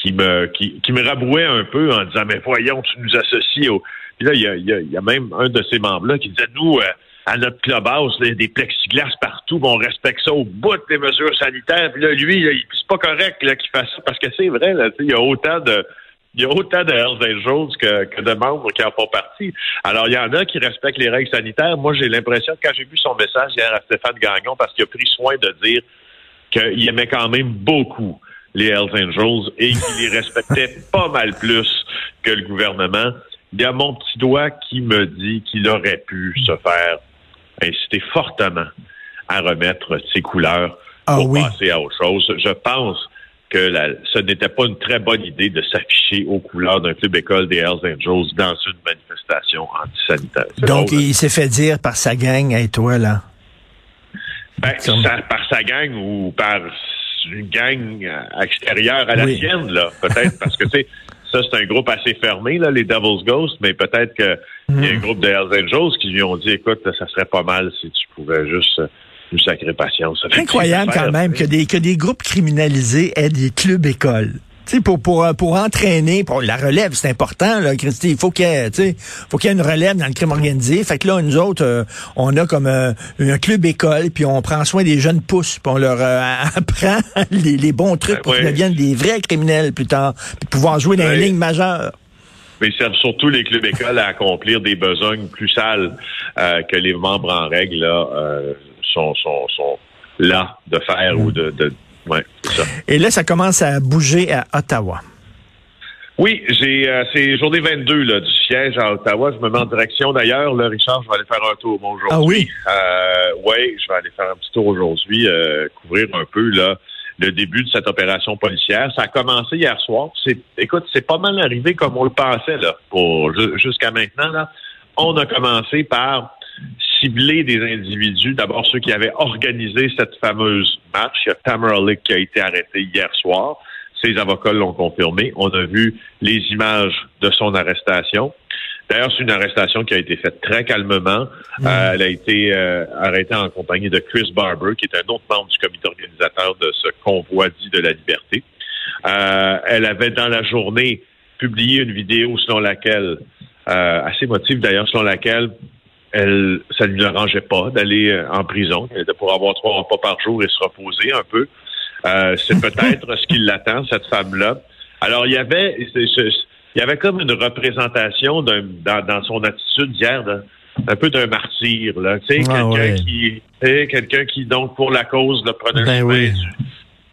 qui 0.02 0.12
me 0.13 0.48
qui, 0.56 0.80
qui 0.81 0.92
me 0.92 1.02
rabrouaient 1.04 1.46
un 1.46 1.63
peu 1.63 1.92
en 1.94 2.04
disant 2.06 2.24
mais 2.28 2.40
voyons, 2.46 2.81
tu 2.84 3.00
nous 3.00 3.16
associes 3.18 3.69
au. 3.69 3.81
Puis 4.19 4.28
là, 4.28 4.34
il 4.36 4.42
y 4.42 4.48
a, 4.48 4.56
il 4.56 4.66
y 4.66 4.74
a, 4.74 4.80
il 4.80 4.92
y 4.92 4.98
a 4.98 5.02
même 5.02 5.31
un 5.38 5.50
de 5.50 5.63
ces 5.72 5.80
membres-là 5.80 6.18
qui 6.19 6.30
disait 6.30 6.48
nous. 6.54 6.78
euh, 6.78 6.84
à 7.26 7.38
notre 7.38 7.60
clubhouse, 7.62 8.18
des 8.20 8.48
plexiglas 8.48 9.12
partout, 9.22 9.60
on 9.62 9.76
respecte 9.76 10.22
ça 10.26 10.34
au 10.34 10.44
bout 10.44 10.78
des 10.90 10.98
mesures 10.98 11.36
sanitaires. 11.38 11.92
Puis 11.94 12.02
là, 12.02 12.12
lui, 12.14 12.66
c'est 12.74 12.88
pas 12.88 12.98
correct 12.98 13.38
qu'il 13.40 13.70
fasse 13.74 13.90
ça, 13.96 14.02
parce 14.06 14.18
que 14.20 14.28
c'est 14.36 14.50
vrai, 14.50 14.74
là, 14.74 14.90
il 15.00 15.12
y 15.12 15.14
a 15.14 15.20
autant 15.20 15.60
de, 15.60 15.86
il 16.34 16.42
y 16.42 16.46
a 16.46 16.50
autant 16.50 16.84
de 16.84 16.94
Angels 16.94 17.78
que, 17.78 18.06
que 18.06 18.22
de 18.22 18.34
membres 18.34 18.72
qui 18.72 18.84
en 18.84 18.92
font 18.92 19.08
partie. 19.08 19.54
Alors, 19.84 20.08
il 20.08 20.14
y 20.14 20.18
en 20.18 20.32
a 20.34 20.46
qui 20.46 20.60
respectent 20.60 20.98
les 20.98 21.10
règles 21.10 21.30
sanitaires. 21.30 21.78
Moi, 21.78 21.94
j'ai 21.94 22.08
l'impression 22.08 22.56
que 22.56 22.60
quand 22.64 22.74
j'ai 22.74 22.86
vu 22.86 22.98
son 22.98 23.16
message 23.16 23.52
hier 23.58 23.74
à 23.74 23.82
Stéphane 23.82 24.18
Gagnon, 24.20 24.56
parce 24.56 24.74
qu'il 24.74 24.84
a 24.84 24.88
pris 24.88 25.06
soin 25.08 25.36
de 25.36 25.56
dire 25.62 25.82
qu'il 26.50 26.88
aimait 26.88 27.08
quand 27.08 27.30
même 27.30 27.50
beaucoup 27.50 28.20
les 28.54 28.68
Hells 28.68 28.92
Angels 28.94 29.52
et 29.58 29.72
qu'il 29.72 30.02
les 30.02 30.10
respectait 30.10 30.78
pas 30.92 31.08
mal 31.08 31.34
plus 31.36 31.86
que 32.24 32.32
le 32.32 32.44
gouvernement. 32.48 33.12
Il 33.54 33.62
y 33.62 33.66
a 33.66 33.72
mon 33.72 33.96
petit 33.96 34.18
doigt 34.18 34.50
qui 34.50 34.82
me 34.82 35.06
dit 35.06 35.44
qu'il 35.44 35.68
aurait 35.68 36.04
pu 36.08 36.34
se 36.46 36.56
faire 36.58 37.00
inciter 37.62 38.02
fortement 38.13 38.66
à 39.27 39.41
remettre 39.41 39.98
ses 40.13 40.22
couleurs 40.22 40.77
Ah 41.08 41.15
pour 41.15 41.30
oui. 41.30 41.41
passer 41.41 41.72
à 41.72 41.80
autre 41.80 41.96
chose. 42.01 42.25
Je 42.44 42.50
pense 42.51 42.98
que 43.50 43.58
la- 43.58 43.89
ce 44.13 44.20
n'était 44.20 44.48
pas 44.50 44.65
une 44.65 44.77
très 44.80 45.00
bonne 45.00 45.24
idée 45.24 45.50
de 45.50 45.62
s'afficher 45.72 46.25
aux 46.27 46.39
couleurs 46.39 46.80
d'un 46.82 46.94
club 46.94 47.15
école 47.18 47.48
des 47.50 47.58
Hells 47.58 47.80
Angels 47.84 48.34
dans 48.36 48.56
une 48.56 48.77
manifestation 48.86 49.68
antisanitaire. 49.84 50.46
Donc, 50.60 50.88
drôle, 50.88 51.01
il 51.01 51.13
s'est 51.13 51.30
fait 51.30 51.48
dire 51.50 51.77
par 51.80 51.96
sa 51.98 52.15
gang, 52.15 52.51
hey, 52.53 52.70
toi, 52.70 52.98
là. 52.98 53.22
Ben, 54.60 54.74
ça- 54.77 54.94
par 55.30 55.48
sa 55.50 55.63
gang 55.63 55.94
ou 55.96 56.32
par 56.38 56.60
une 57.32 57.50
gang 57.50 58.03
euh, 58.06 58.41
extérieure 58.44 59.10
à 59.10 59.15
la 59.15 59.25
Oui. 59.25 59.38
sienne, 59.38 59.72
là, 59.72 59.89
peut-être, 60.01 60.38
parce 60.39 60.56
que, 60.56 60.63
tu 60.65 60.70
sais, 60.72 60.88
ça, 61.32 61.40
c'est 61.50 61.62
un 61.62 61.66
groupe 61.66 61.88
assez 61.90 62.14
fermé, 62.16 62.58
là, 62.58 62.72
les 62.72 62.84
Devil's 62.84 63.24
Ghost, 63.24 63.58
mais 63.62 63.74
peut-être 63.74 64.14
qu'il 64.14 64.38
y 64.70 64.88
a 64.88 64.94
un 64.94 65.00
groupe 65.00 65.20
de 65.20 65.30
Hells 65.30 65.64
Angels 65.64 65.98
qui 66.00 66.10
lui 66.10 66.24
ont 66.24 66.38
dit, 66.38 66.52
écoute, 66.52 66.82
ça 66.98 67.08
serait 67.08 67.26
pas 67.26 67.44
mal 67.44 67.72
si 67.80 67.90
tu 67.92 68.08
pouvais 68.16 68.48
juste 68.50 68.80
euh, 68.80 68.88
nous 69.32 69.40
sacrer 69.40 69.74
patience. 69.74 70.26
C'est 70.30 70.40
incroyable 70.40 70.92
quand 70.94 71.12
même 71.12 71.34
que 71.34 71.46
des, 71.46 71.66
que 71.66 71.78
des 71.78 71.96
groupes 71.96 72.22
criminalisés 72.22 73.14
aient 73.16 73.30
des 73.30 73.50
clubs 73.50 73.86
écoles. 73.86 74.34
Sais, 74.72 74.80
pour, 74.80 75.01
pour, 75.01 75.25
euh, 75.25 75.34
pour 75.34 75.56
entraîner, 75.56 76.24
pour 76.24 76.42
la 76.42 76.56
relève, 76.56 76.94
c'est 76.94 77.10
important, 77.10 77.60
là, 77.60 77.75
Christy. 77.75 78.12
Il 78.12 78.18
faut 78.18 78.32
qu'il 78.32 78.46
y 78.46 78.96
faut 79.30 79.38
qu'il 79.38 79.50
y 79.50 79.51
ait 79.51 79.56
une 79.58 79.62
relève 79.62 79.98
dans 79.98 80.06
le 80.08 80.13
crime 80.13 80.32
organisé. 80.32 80.82
Fait 80.86 80.98
que 80.98 81.10
là, 81.10 81.22
nous 81.22 81.36
autres, 81.36 81.62
euh, 81.66 81.84
on 82.16 82.38
a 82.38 82.46
comme 82.46 82.68
euh, 82.68 82.94
un 83.20 83.38
club 83.38 83.66
école, 83.66 84.12
puis 84.12 84.24
on 84.25 84.42
prend 84.42 84.63
soin 84.63 84.84
des 84.84 84.98
jeunes 84.98 85.20
pousses, 85.22 85.60
puis 85.62 85.74
on 85.74 85.78
leur 85.78 85.98
euh, 86.00 86.22
apprend 86.56 87.00
les, 87.32 87.58
les 87.58 87.74
bons 87.74 87.98
trucs 87.98 88.16
Ben 88.16 88.22
pour 88.22 88.34
qu'ils 88.34 88.46
deviennent 88.46 88.74
des 88.74 88.96
vrais 88.96 89.20
criminels 89.20 89.74
plus 89.74 89.88
tard, 89.88 90.13
puis 90.40 90.48
pouvoir 90.50 90.80
jouer 90.80 90.96
dans 90.96 91.04
les 91.04 91.10
Ouais. 91.20 91.25
lignes 91.25 91.36
majeures. 91.36 91.92
mais 92.62 92.68
ils 92.70 92.78
servent 92.78 92.96
surtout 92.96 93.28
les 93.28 93.44
clubs 93.44 93.66
écoles 93.66 94.00
à 94.00 94.06
accomplir 94.08 94.62
des 94.62 94.75
besognes 94.75 95.28
plus 95.28 95.50
sales 95.50 95.98
euh, 96.40 96.62
que 96.72 96.78
les 96.78 96.94
membres 96.94 97.34
en 97.34 97.50
règle 97.50 97.75
là, 97.75 98.08
euh, 98.16 98.54
sont, 98.94 99.13
sont, 99.16 99.48
sont 99.54 99.78
là 100.20 100.58
de 100.68 100.80
faire 100.80 101.20
ou 101.20 101.30
de, 101.34 101.50
de 101.51 101.74
ouais, 102.08 102.24
c'est 102.43 102.51
ça. 102.62 102.63
Et 102.88 102.98
là, 103.00 103.12
ça 103.12 103.24
commence 103.24 103.62
à 103.62 103.79
bouger 103.79 104.31
à 104.31 104.46
Ottawa. 104.53 105.01
Oui, 106.17 106.43
j'ai 106.50 106.88
euh, 106.88 107.03
c'est 107.13 107.38
journée 107.39 107.62
22 107.62 108.03
là, 108.03 108.20
du 108.20 108.31
siège 108.46 108.77
à 108.77 108.93
Ottawa. 108.93 109.31
Je 109.31 109.38
me 109.39 109.50
mets 109.50 109.58
en 109.60 109.65
direction 109.65 110.13
d'ailleurs. 110.13 110.53
Là, 110.53 110.67
Richard, 110.67 111.01
je 111.03 111.10
vais 111.10 111.15
aller 111.15 111.25
faire 111.25 111.39
un 111.51 111.55
tour 111.55 111.81
aujourd'hui. 111.84 112.08
Ah 112.12 112.22
oui? 112.22 112.48
Euh, 112.67 113.31
oui, 113.46 113.75
je 113.81 113.88
vais 113.91 113.98
aller 114.00 114.12
faire 114.15 114.29
un 114.31 114.36
petit 114.36 114.51
tour 114.53 114.67
aujourd'hui, 114.67 115.27
euh, 115.27 115.67
couvrir 115.81 116.08
un 116.13 116.25
peu 116.31 116.50
là 116.51 116.75
le 117.17 117.31
début 117.31 117.63
de 117.63 117.70
cette 117.70 117.88
opération 117.88 118.36
policière. 118.38 118.91
Ça 118.96 119.03
a 119.03 119.08
commencé 119.08 119.55
hier 119.55 119.79
soir. 119.81 120.10
C'est, 120.24 120.38
écoute, 120.58 120.86
c'est 120.93 121.05
pas 121.05 121.17
mal 121.17 121.39
arrivé 121.39 121.75
comme 121.75 121.96
on 121.98 122.03
le 122.03 122.10
pensait 122.10 122.58
là, 122.58 122.75
pour 122.89 123.34
ju- 123.34 123.58
jusqu'à 123.58 123.89
maintenant 123.91 124.29
là. 124.31 124.51
On 124.98 125.15
a 125.17 125.25
commencé 125.25 125.84
par 125.86 126.36
ciblé 127.01 127.43
des 127.43 127.60
individus. 127.62 128.34
D'abord, 128.34 128.65
ceux 128.67 128.79
qui 128.79 128.91
avaient 128.93 129.12
organisé 129.15 129.89
cette 129.98 130.15
fameuse 130.17 130.79
marche. 130.93 131.17
Il 131.25 131.29
y 131.29 131.31
a 131.31 131.36
Tamara 131.36 131.79
Lick 131.79 132.03
qui 132.03 132.13
a 132.13 132.17
été 132.17 132.39
arrêté 132.41 132.81
hier 132.93 133.10
soir. 133.15 133.58
Ses 134.03 134.17
avocats 134.17 134.53
l'ont 134.53 134.74
confirmé. 134.74 135.31
On 135.36 135.50
a 135.50 135.65
vu 135.65 135.96
les 136.22 136.38
images 136.51 136.96
de 137.22 137.29
son 137.31 137.53
arrestation. 137.53 138.34
D'ailleurs, 138.89 139.12
c'est 139.15 139.24
une 139.24 139.31
arrestation 139.31 139.86
qui 139.86 139.93
a 139.93 139.98
été 139.98 140.17
faite 140.17 140.41
très 140.41 140.65
calmement. 140.65 141.27
Euh, 141.65 141.91
elle 141.93 142.01
a 142.01 142.08
été 142.08 142.53
euh, 142.53 142.86
arrêtée 143.00 143.36
en 143.36 143.50
compagnie 143.50 143.89
de 143.89 144.00
Chris 144.00 144.34
Barber, 144.36 144.75
qui 144.75 144.86
est 144.86 144.98
un 144.98 145.08
autre 145.08 145.24
membre 145.29 145.48
du 145.48 145.58
comité 145.60 145.88
organisateur 145.88 146.55
de 146.60 146.72
ce 146.74 146.89
convoi 147.03 147.48
dit 147.50 147.70
de 147.70 147.79
la 147.79 147.91
liberté. 147.91 148.43
Euh, 149.08 149.58
elle 149.67 149.86
avait 149.86 150.10
dans 150.10 150.27
la 150.27 150.43
journée 150.43 151.03
publié 151.38 151.84
une 151.84 151.93
vidéo 151.93 152.38
selon 152.39 152.60
laquelle, 152.60 153.17
assez 153.65 154.27
motive 154.27 154.60
d'ailleurs, 154.60 154.88
selon 154.89 155.03
laquelle 155.03 155.51
elle, 156.12 156.60
ça 156.77 156.88
ne 156.88 156.94
lui 156.94 157.06
arrangeait 157.06 157.41
pas 157.41 157.70
d'aller 157.70 158.24
en 158.32 158.44
prison. 158.44 158.88
Était 158.96 159.13
pour 159.13 159.34
avoir 159.34 159.53
trois 159.56 159.80
repas 159.80 159.98
par 159.98 160.20
jour 160.20 160.44
et 160.44 160.48
se 160.48 160.63
reposer 160.63 161.13
un 161.13 161.24
peu. 161.30 161.48
c'est 162.38 162.62
peut-être 162.62 163.15
ce 163.15 163.27
qui 163.27 163.39
l'attend, 163.39 163.86
cette 163.86 164.06
femme-là. 164.08 164.62
Alors, 165.01 165.25
il 165.25 165.34
y 165.34 165.38
avait, 165.38 165.77
il 165.80 166.39
y 166.75 166.82
avait 166.82 166.98
comme 166.98 167.22
une 167.22 167.32
représentation 167.32 168.41
dans, 168.41 168.62
dans, 168.84 169.24
son 169.24 169.44
attitude 169.44 169.96
hier 169.96 170.24
un 170.88 170.96
peu 170.96 171.10
d'un 171.10 171.27
martyr, 171.27 172.00
là. 172.00 172.20
Tu 172.20 172.44
sais, 172.44 172.50
ah, 172.50 172.70
quelqu'un 172.74 172.96
qui, 173.03 173.41
quelqu'un 173.62 174.25
qui 174.25 174.46
donc 174.46 174.75
pour 174.75 174.91
la 174.91 175.03
cause 175.03 175.44
le 175.46 175.53
prenait 175.53 175.84
ben 175.84 176.03
oui. 176.03 176.32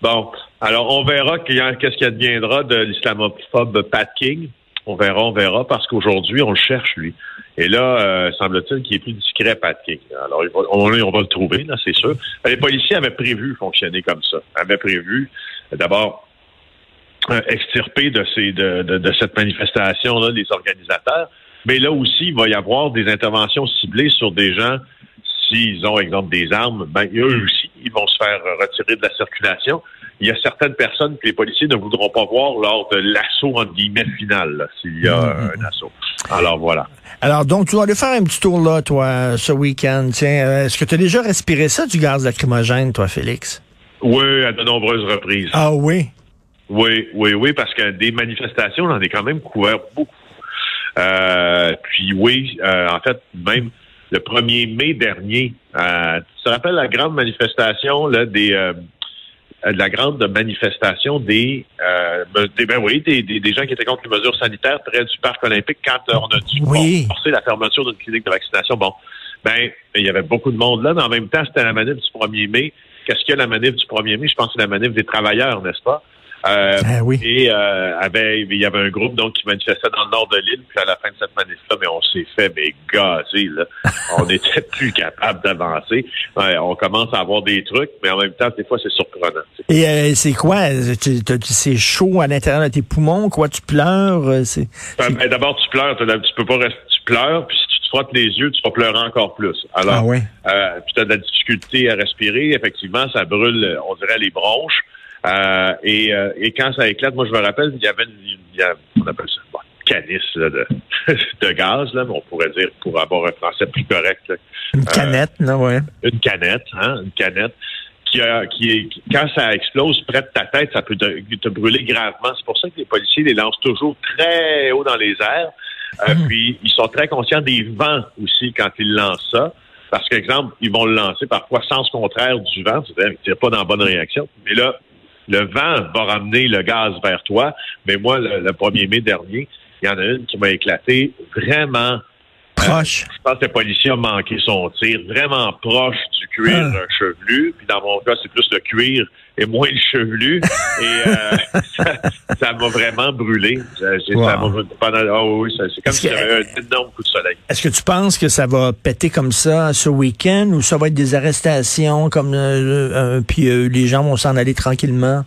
Bon, 0.00 0.30
alors 0.60 0.96
on 0.96 1.04
verra 1.04 1.38
qu'est-ce 1.40 1.96
qui 1.96 2.04
adviendra 2.04 2.62
de 2.62 2.76
l'islamophobe 2.76 3.82
Pat 3.82 4.08
King. 4.16 4.48
On 4.86 4.94
verra, 4.94 5.24
on 5.24 5.32
verra, 5.32 5.66
parce 5.66 5.86
qu'aujourd'hui 5.86 6.40
on 6.42 6.50
le 6.50 6.56
cherche 6.56 6.94
lui. 6.96 7.14
Et 7.58 7.68
là, 7.68 8.00
euh, 8.00 8.32
semble-t-il 8.38 8.82
qu'il 8.82 8.96
est 8.96 9.00
plus 9.00 9.14
discret, 9.14 9.56
Pat 9.56 9.76
King. 9.84 9.98
Alors 10.24 10.44
on, 10.70 10.88
va 10.88 11.20
le 11.20 11.26
trouver, 11.26 11.64
là, 11.64 11.74
c'est 11.84 11.94
sûr. 11.94 12.14
Les 12.46 12.56
policiers 12.56 12.94
avaient 12.94 13.10
prévu 13.10 13.56
fonctionner 13.56 14.00
comme 14.00 14.22
ça. 14.22 14.38
Avaient 14.54 14.76
prévu, 14.76 15.28
d'abord, 15.72 16.28
euh, 17.30 17.40
extirper 17.48 18.10
de, 18.10 18.24
ces, 18.32 18.52
de, 18.52 18.82
de, 18.82 19.12
cette 19.18 19.36
manifestation-là 19.36 20.30
les 20.30 20.46
organisateurs. 20.50 21.30
Mais 21.66 21.80
là 21.80 21.90
aussi, 21.90 22.28
il 22.28 22.34
va 22.36 22.48
y 22.48 22.54
avoir 22.54 22.92
des 22.92 23.08
interventions 23.10 23.66
ciblées 23.66 24.10
sur 24.10 24.30
des 24.30 24.54
gens, 24.54 24.78
s'ils 25.48 25.84
ont, 25.84 25.98
exemple, 25.98 26.30
des 26.30 26.52
armes, 26.52 26.86
ben, 26.88 27.10
eux 27.12 27.42
aussi, 27.44 27.70
ils 27.82 27.90
vont 27.90 28.06
se 28.06 28.16
faire 28.18 28.40
retirer 28.60 28.94
de 28.94 29.02
la 29.02 29.12
circulation. 29.14 29.82
Il 30.20 30.28
y 30.28 30.30
a 30.30 30.36
certaines 30.42 30.74
personnes 30.74 31.16
que 31.16 31.26
les 31.26 31.32
policiers 31.32 31.68
ne 31.68 31.76
voudront 31.76 32.10
pas 32.10 32.24
voir 32.24 32.54
lors 32.60 32.88
de 32.90 32.98
l'assaut, 32.98 33.56
entre 33.56 33.72
guillemets, 33.74 34.04
final, 34.18 34.68
s'il 34.80 35.00
y 35.02 35.08
a 35.08 35.16
mm-hmm. 35.16 35.60
un 35.60 35.64
assaut. 35.64 35.92
Alors, 36.30 36.58
voilà. 36.58 36.86
Alors, 37.20 37.44
donc, 37.44 37.68
tu 37.68 37.76
vas 37.76 37.82
aller 37.82 37.94
faire 37.94 38.20
un 38.20 38.24
petit 38.24 38.40
tour 38.40 38.60
là, 38.60 38.82
toi, 38.82 39.36
ce 39.36 39.52
week-end. 39.52 40.08
Tiens, 40.12 40.46
euh, 40.46 40.64
est-ce 40.66 40.78
que 40.78 40.84
tu 40.84 40.94
as 40.94 40.98
déjà 40.98 41.22
respiré 41.22 41.68
ça, 41.68 41.86
du 41.86 41.98
gaz 41.98 42.24
lacrymogène, 42.24 42.92
toi, 42.92 43.08
Félix? 43.08 43.62
Oui, 44.02 44.44
à 44.44 44.52
de 44.52 44.62
nombreuses 44.62 45.04
reprises. 45.04 45.50
Ah 45.52 45.72
oui? 45.72 46.08
Oui, 46.68 47.08
oui, 47.14 47.34
oui, 47.34 47.52
parce 47.52 47.72
que 47.74 47.90
des 47.90 48.12
manifestations, 48.12 48.84
on 48.84 48.90
en 48.90 49.00
est 49.00 49.08
quand 49.08 49.22
même 49.22 49.40
couvert 49.40 49.78
beaucoup. 49.94 50.12
Euh, 50.98 51.72
puis 51.82 52.12
oui, 52.14 52.58
euh, 52.62 52.88
en 52.88 53.00
fait, 53.00 53.20
même 53.34 53.70
le 54.10 54.18
1er 54.18 54.76
mai 54.76 54.94
dernier, 54.94 55.54
euh, 55.76 56.20
tu 56.36 56.44
te 56.44 56.48
rappelles 56.48 56.74
la 56.74 56.88
grande 56.88 57.14
manifestation 57.14 58.06
là, 58.06 58.26
des 58.26 58.72
euh, 59.66 59.72
la 59.74 59.90
grande 59.90 60.22
manifestation 60.28 61.18
des, 61.18 61.64
des 62.56 62.66
ben 62.66 62.78
oui, 62.82 63.00
des, 63.00 63.22
des, 63.22 63.52
gens 63.52 63.66
qui 63.66 63.72
étaient 63.72 63.84
contre 63.84 64.02
les 64.04 64.16
mesures 64.16 64.36
sanitaires 64.36 64.80
près 64.84 65.04
du 65.04 65.18
parc 65.18 65.42
olympique 65.42 65.78
quand 65.84 65.98
on 66.14 66.26
a 66.26 66.40
dû 66.40 67.06
forcer 67.06 67.30
la 67.30 67.42
fermeture 67.42 67.84
d'une 67.84 67.96
clinique 67.96 68.24
de 68.24 68.30
vaccination. 68.30 68.76
Bon, 68.76 68.92
ben 69.44 69.70
il 69.94 70.06
y 70.06 70.08
avait 70.08 70.22
beaucoup 70.22 70.52
de 70.52 70.56
monde 70.56 70.82
là, 70.82 70.94
mais 70.94 71.02
en 71.02 71.08
même 71.08 71.28
temps, 71.28 71.42
c'était 71.44 71.64
la 71.64 71.72
manif 71.72 71.94
du 71.94 72.00
1er 72.00 72.48
mai. 72.48 72.72
Qu'est-ce 73.06 73.24
que 73.24 73.36
la 73.36 73.46
manif 73.46 73.74
du 73.74 73.84
1er 73.86 74.16
mai? 74.18 74.28
Je 74.28 74.34
pense 74.34 74.48
que 74.48 74.52
c'est 74.56 74.62
la 74.62 74.66
manif 74.68 74.92
des 74.92 75.04
travailleurs, 75.04 75.62
n'est-ce 75.62 75.82
pas? 75.82 76.02
Euh, 76.46 76.80
ah 76.84 77.02
oui. 77.02 77.18
Et 77.22 77.50
euh, 77.50 77.98
avait, 77.98 78.42
il 78.42 78.56
y 78.56 78.64
avait 78.64 78.78
un 78.78 78.90
groupe 78.90 79.14
donc 79.14 79.34
qui 79.34 79.46
manifestait 79.46 79.88
dans 79.92 80.04
le 80.04 80.10
nord 80.10 80.28
de 80.28 80.36
l'île, 80.38 80.62
puis 80.68 80.78
à 80.78 80.84
la 80.84 80.96
fin 80.96 81.08
de 81.08 81.14
cette 81.18 81.34
manif-là, 81.36 81.76
mais 81.80 81.86
on 81.88 82.00
s'est 82.02 82.26
fait 82.36 82.52
mais 82.54 82.74
gazer, 82.92 83.48
là. 83.50 83.64
on 84.18 84.26
n'était 84.26 84.60
plus 84.60 84.92
capable 84.92 85.42
d'avancer. 85.42 86.06
on 86.36 86.76
commence 86.76 87.12
à 87.12 87.20
avoir 87.20 87.42
des 87.42 87.64
trucs, 87.64 87.90
mais 88.02 88.10
en 88.10 88.18
même 88.18 88.32
temps, 88.32 88.50
des 88.56 88.64
fois, 88.64 88.78
c'est 88.82 88.92
surprenant. 88.92 89.40
Et 89.68 89.86
euh, 89.86 90.14
c'est 90.14 90.32
quoi? 90.32 90.68
C'est 91.42 91.76
chaud 91.76 92.20
à 92.20 92.26
l'intérieur 92.26 92.62
de 92.62 92.68
tes 92.68 92.82
poumons, 92.82 93.28
quoi? 93.30 93.48
Tu 93.48 93.60
pleures? 93.62 94.26
Euh, 94.28 94.44
c'est, 94.44 94.68
ben, 94.96 95.28
d'abord, 95.28 95.56
tu 95.56 95.68
pleures, 95.70 95.96
tu 95.96 96.34
peux 96.36 96.46
pas 96.46 96.58
rester, 96.58 96.78
tu 96.96 97.02
pleures, 97.04 97.46
puis 97.46 97.56
si 97.56 97.76
tu 97.76 97.80
te 97.80 97.88
frottes 97.88 98.12
les 98.12 98.26
yeux, 98.26 98.50
tu 98.52 98.62
vas 98.64 98.70
pleurer 98.70 98.98
encore 98.98 99.34
plus. 99.34 99.66
Alors, 99.74 99.94
ah 99.94 100.04
ouais. 100.04 100.22
puis 100.84 100.94
tu 100.94 101.00
as 101.00 101.04
de 101.04 101.10
la 101.10 101.16
difficulté 101.16 101.90
à 101.90 101.94
respirer, 101.94 102.52
effectivement, 102.52 103.08
ça 103.12 103.24
brûle, 103.24 103.78
on 103.90 103.96
dirait, 103.96 104.18
les 104.18 104.30
bronches. 104.30 104.84
Euh, 105.26 105.72
et, 105.82 106.14
euh, 106.14 106.32
et, 106.36 106.52
quand 106.52 106.72
ça 106.74 106.88
éclate, 106.88 107.14
moi 107.14 107.26
je 107.26 107.32
me 107.32 107.40
rappelle, 107.40 107.72
il 107.74 107.82
y 107.82 107.88
avait 107.88 108.04
une, 108.04 108.38
il 108.52 108.58
y 108.58 108.62
a, 108.62 108.74
on 109.00 109.06
appelle 109.06 109.28
ça 109.28 109.40
bon, 109.52 109.58
canis 109.84 110.20
là, 110.36 110.48
de, 110.48 110.66
de 111.40 111.52
gaz, 111.52 111.92
là, 111.92 112.04
mais 112.04 112.14
on 112.14 112.20
pourrait 112.20 112.50
dire 112.50 112.68
pour 112.80 113.00
avoir 113.00 113.26
un 113.26 113.32
français 113.32 113.66
plus 113.66 113.84
correct. 113.84 114.22
Là, 114.28 114.36
une 114.74 114.84
canette, 114.84 115.32
euh, 115.40 115.46
là, 115.46 115.56
ouais. 115.56 115.80
Une 116.02 116.20
canette, 116.20 116.66
hein, 116.74 117.02
une 117.02 117.12
canette. 117.12 117.54
Qui, 118.10 118.22
a, 118.22 118.46
qui 118.46 118.70
est, 118.70 118.88
quand 119.12 119.28
ça 119.34 119.52
explose 119.52 120.00
près 120.06 120.22
de 120.22 120.28
ta 120.32 120.46
tête, 120.46 120.70
ça 120.72 120.80
peut 120.80 120.96
te, 120.96 121.34
te 121.36 121.48
brûler 121.50 121.84
gravement. 121.84 122.34
C'est 122.38 122.44
pour 122.46 122.56
ça 122.56 122.70
que 122.70 122.78
les 122.78 122.86
policiers 122.86 123.22
les 123.22 123.34
lancent 123.34 123.60
toujours 123.60 123.96
très 124.00 124.70
haut 124.70 124.82
dans 124.82 124.96
les 124.96 125.14
airs. 125.20 125.50
Euh, 126.08 126.14
hmm. 126.14 126.26
Puis 126.26 126.58
ils 126.62 126.70
sont 126.70 126.88
très 126.88 127.06
conscients 127.06 127.42
des 127.42 127.64
vents 127.64 128.00
aussi 128.22 128.54
quand 128.54 128.70
ils 128.78 128.94
lancent 128.94 129.28
ça. 129.30 129.52
Parce 129.90 130.08
qu'exemple, 130.08 130.54
ils 130.62 130.70
vont 130.70 130.86
le 130.86 130.94
lancer 130.94 131.26
parfois 131.26 131.60
sens 131.68 131.90
contraire 131.90 132.38
du 132.38 132.62
vent, 132.62 132.82
c'est-à-dire 132.86 133.18
qu'ils 133.22 133.34
pas 133.36 133.50
dans 133.50 133.58
la 133.58 133.64
bonne 133.64 133.82
réaction. 133.82 134.26
Mais 134.44 134.54
là, 134.54 134.78
le 135.28 135.44
vent 135.46 135.90
va 135.94 136.04
ramener 136.04 136.48
le 136.48 136.62
gaz 136.62 136.94
vers 137.02 137.22
toi. 137.22 137.54
Mais 137.86 137.96
moi, 137.96 138.18
le, 138.18 138.50
1er 138.50 138.88
mai 138.88 139.00
dernier, 139.00 139.48
il 139.82 139.86
y 139.86 139.88
en 139.88 139.98
a 139.98 140.04
une 140.04 140.26
qui 140.26 140.38
m'a 140.38 140.50
éclaté 140.50 141.12
vraiment 141.34 142.00
Proche. 142.58 143.04
je 143.10 143.22
pense 143.22 143.38
que 143.38 143.44
le 143.44 143.52
policier 143.52 143.90
a 143.90 143.96
manqué 143.96 144.36
son 144.44 144.70
tir, 144.70 145.00
vraiment 145.08 145.52
proche 145.54 145.96
du 146.18 146.28
cuir 146.28 146.72
ah. 146.74 146.86
chevelu. 146.98 147.54
Puis 147.56 147.66
dans 147.66 147.80
mon 147.80 148.00
cas, 148.00 148.12
c'est 148.22 148.30
plus 148.30 148.48
le 148.50 148.58
cuir 148.60 149.06
et 149.36 149.46
moins 149.46 149.68
le 149.70 149.78
chevelu. 149.92 150.40
et 150.82 151.08
euh, 151.08 151.36
ça 152.40 152.52
m'a 152.52 152.68
vraiment 152.68 153.12
brûlé. 153.12 153.60
oh, 153.80 155.42
oui, 155.42 155.52
c'est 155.56 155.82
comme 155.82 155.92
si 155.92 156.08
j'avais 156.08 156.44
un 156.44 156.62
énorme 156.62 156.90
coup 156.94 157.02
de 157.02 157.08
soleil. 157.08 157.36
Est-ce 157.48 157.62
que 157.62 157.68
tu 157.68 157.82
penses 157.82 158.18
que 158.18 158.28
ça 158.28 158.46
va 158.46 158.72
péter 158.72 159.10
comme 159.10 159.32
ça 159.32 159.72
ce 159.72 159.88
week-end 159.88 160.48
ou 160.52 160.62
ça 160.62 160.76
va 160.76 160.88
être 160.88 160.94
des 160.94 161.14
arrestations 161.14 162.10
comme 162.10 162.34
euh, 162.34 163.18
euh 163.18 163.20
puis 163.26 163.48
euh, 163.48 163.68
les 163.68 163.86
gens 163.86 164.02
vont 164.02 164.16
s'en 164.16 164.36
aller 164.36 164.54
tranquillement? 164.54 165.24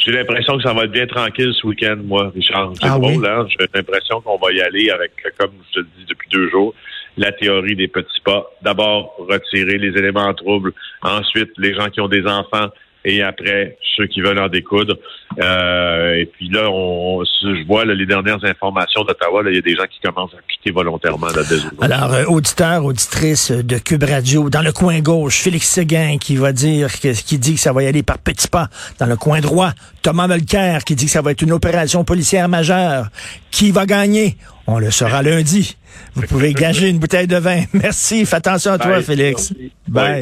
J'ai 0.00 0.12
l'impression 0.12 0.56
que 0.56 0.62
ça 0.62 0.72
va 0.72 0.84
être 0.84 0.92
bien 0.92 1.06
tranquille 1.06 1.52
ce 1.52 1.66
week-end, 1.66 1.96
moi, 2.02 2.32
Richard. 2.34 2.72
C'est 2.74 2.88
ah 2.88 2.98
drôle, 2.98 3.26
hein? 3.26 3.46
J'ai 3.48 3.66
l'impression 3.74 4.20
qu'on 4.22 4.38
va 4.38 4.50
y 4.52 4.60
aller 4.60 4.90
avec, 4.90 5.12
comme 5.38 5.52
je 5.68 5.74
te 5.74 5.78
le 5.80 5.88
dis 5.98 6.04
depuis 6.08 6.28
deux 6.30 6.48
jours, 6.48 6.74
la 7.18 7.32
théorie 7.32 7.76
des 7.76 7.88
petits 7.88 8.20
pas. 8.24 8.50
D'abord, 8.62 9.14
retirer 9.18 9.76
les 9.76 9.98
éléments 9.98 10.26
en 10.26 10.34
trouble. 10.34 10.72
Ensuite, 11.02 11.50
les 11.58 11.74
gens 11.74 11.90
qui 11.90 12.00
ont 12.00 12.08
des 12.08 12.26
enfants 12.26 12.70
et 13.04 13.22
après 13.22 13.76
ceux 13.96 14.06
qui 14.06 14.20
veulent 14.20 14.38
en 14.38 14.48
découdre. 14.48 14.96
Euh, 15.40 16.14
et 16.14 16.26
puis 16.26 16.48
là, 16.48 16.68
on, 16.70 17.22
je 17.24 17.66
vois 17.66 17.84
les 17.84 18.06
dernières 18.06 18.42
informations 18.44 19.04
d'Ottawa, 19.04 19.42
il 19.46 19.54
y 19.54 19.58
a 19.58 19.62
des 19.62 19.76
gens 19.76 19.86
qui 19.90 20.00
commencent 20.00 20.34
à 20.34 20.42
quitter 20.52 20.70
volontairement 20.70 21.28
la. 21.28 21.84
Alors, 21.84 22.12
euh, 22.12 22.24
auditeur, 22.24 22.84
auditrice 22.84 23.50
de 23.50 23.78
Cube 23.78 24.02
Radio, 24.02 24.50
dans 24.50 24.62
le 24.62 24.72
coin 24.72 25.00
gauche, 25.00 25.40
Félix 25.40 25.68
Séguin 25.68 26.18
qui 26.18 26.36
va 26.36 26.52
dire 26.52 27.00
que, 27.00 27.12
qui 27.12 27.38
dit 27.38 27.54
que 27.54 27.60
ça 27.60 27.72
va 27.72 27.82
y 27.82 27.86
aller 27.86 28.02
par 28.02 28.18
petits 28.18 28.48
pas. 28.48 28.68
Dans 28.98 29.06
le 29.06 29.16
coin 29.16 29.40
droit, 29.40 29.72
Thomas 30.02 30.26
Mulcair 30.26 30.84
qui 30.84 30.94
dit 30.94 31.06
que 31.06 31.10
ça 31.10 31.22
va 31.22 31.32
être 31.32 31.42
une 31.42 31.52
opération 31.52 32.04
policière 32.04 32.48
majeure. 32.48 33.06
Qui 33.50 33.70
va 33.70 33.86
gagner? 33.86 34.36
On 34.66 34.78
le 34.78 34.90
saura 34.90 35.22
lundi. 35.22 35.76
Vous 36.14 36.22
pouvez 36.22 36.52
gager 36.54 36.88
une 36.88 36.98
bouteille 36.98 37.26
de 37.26 37.36
vin. 37.36 37.62
Merci. 37.72 38.24
Fais 38.24 38.36
attention 38.36 38.72
à 38.72 38.78
toi, 38.78 39.02
Félix. 39.02 39.52
Bye. 39.88 40.18